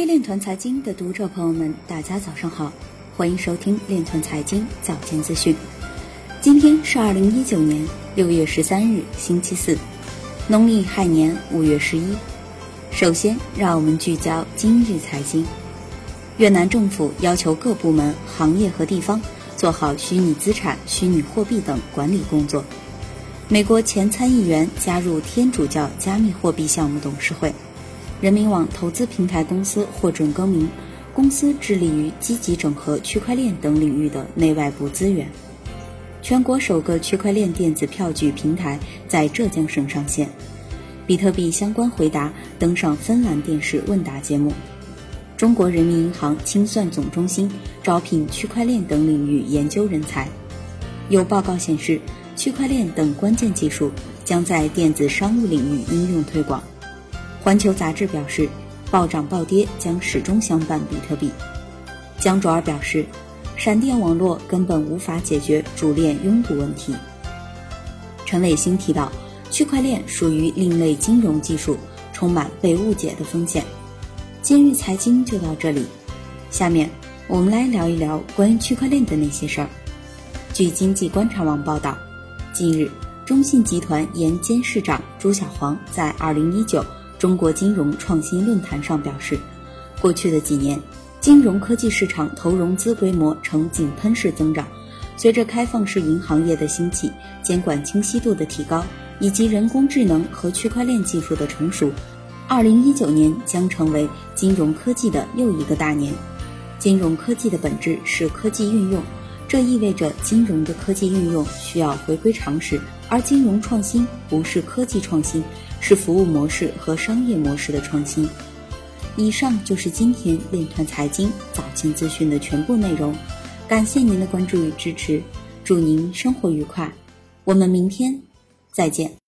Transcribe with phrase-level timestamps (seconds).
[0.00, 2.72] 位链团财经的读者朋友们，大家早上好，
[3.18, 5.54] 欢迎收听链团财经早间资讯。
[6.40, 9.76] 今天是二零一九年六月十三日，星期四，
[10.48, 12.16] 农历亥年五月十一。
[12.90, 15.46] 首先，让我们聚焦今日财经。
[16.38, 19.20] 越南政府要求各部门、行业和地方
[19.58, 22.64] 做好虚拟资产、虚拟货币等管理工作。
[23.48, 27.52] 美国前参议员加入天主教加密货币项目董事会。
[28.20, 30.68] 人民网投资平台公司获准更名，
[31.14, 35.26] 公司致力于积极整合区块链等领域的内外部资源。
[36.20, 40.28] 全国首个区块链电子票据平台在浙江省上线。
[41.06, 44.52] 比特币相关回答登上芬兰电视问答节目。
[45.38, 47.50] 中国人民银行清算总中心
[47.82, 50.28] 招聘区块链等领域研究人才。
[51.08, 51.98] 有报告显示，
[52.36, 53.90] 区块链等关键技术
[54.26, 56.62] 将在电子商务领域应用推广。
[57.42, 58.48] 环球杂志表示，
[58.90, 61.30] 暴涨暴跌将始终相伴比特币。
[62.18, 63.04] 江卓尔表示，
[63.56, 66.94] 闪电网络根本无法解决主链拥堵问题。
[68.26, 69.10] 陈伟星提到，
[69.50, 71.78] 区块链属于另类金融技术，
[72.12, 73.64] 充满被误解的风险。
[74.42, 75.86] 今日财经就到这里，
[76.50, 76.90] 下面
[77.26, 79.68] 我们来聊一聊关于区块链的那些事儿。
[80.52, 81.96] 据经济观察网报道，
[82.52, 82.90] 近日，
[83.24, 86.84] 中信集团原监事长朱小黄在二零一九。
[87.20, 89.38] 中国金融创新论坛上表示，
[90.00, 90.80] 过去的几年，
[91.20, 94.66] 金融科技市场投融资规模呈井喷式增长。
[95.18, 97.12] 随着开放式银行业的兴起、
[97.42, 98.82] 监管清晰度的提高，
[99.18, 101.92] 以及人工智能和区块链技术的成熟，
[102.48, 106.14] 二零一九年将成为金融科技的又一个大年。
[106.78, 109.02] 金融科技的本质是科技运用，
[109.46, 115.44] 这意味着金融的科技运用需要回归常识，而金融创新不是科技创新。
[115.80, 118.28] 是服务模式和商业模式的创新。
[119.16, 123.14] 以上就是今天链团财经早间资讯的全部内容，
[123.68, 125.20] 感谢您的关注与支持，
[125.64, 126.92] 祝您生活愉快，
[127.44, 128.22] 我们明天
[128.70, 129.10] 再见。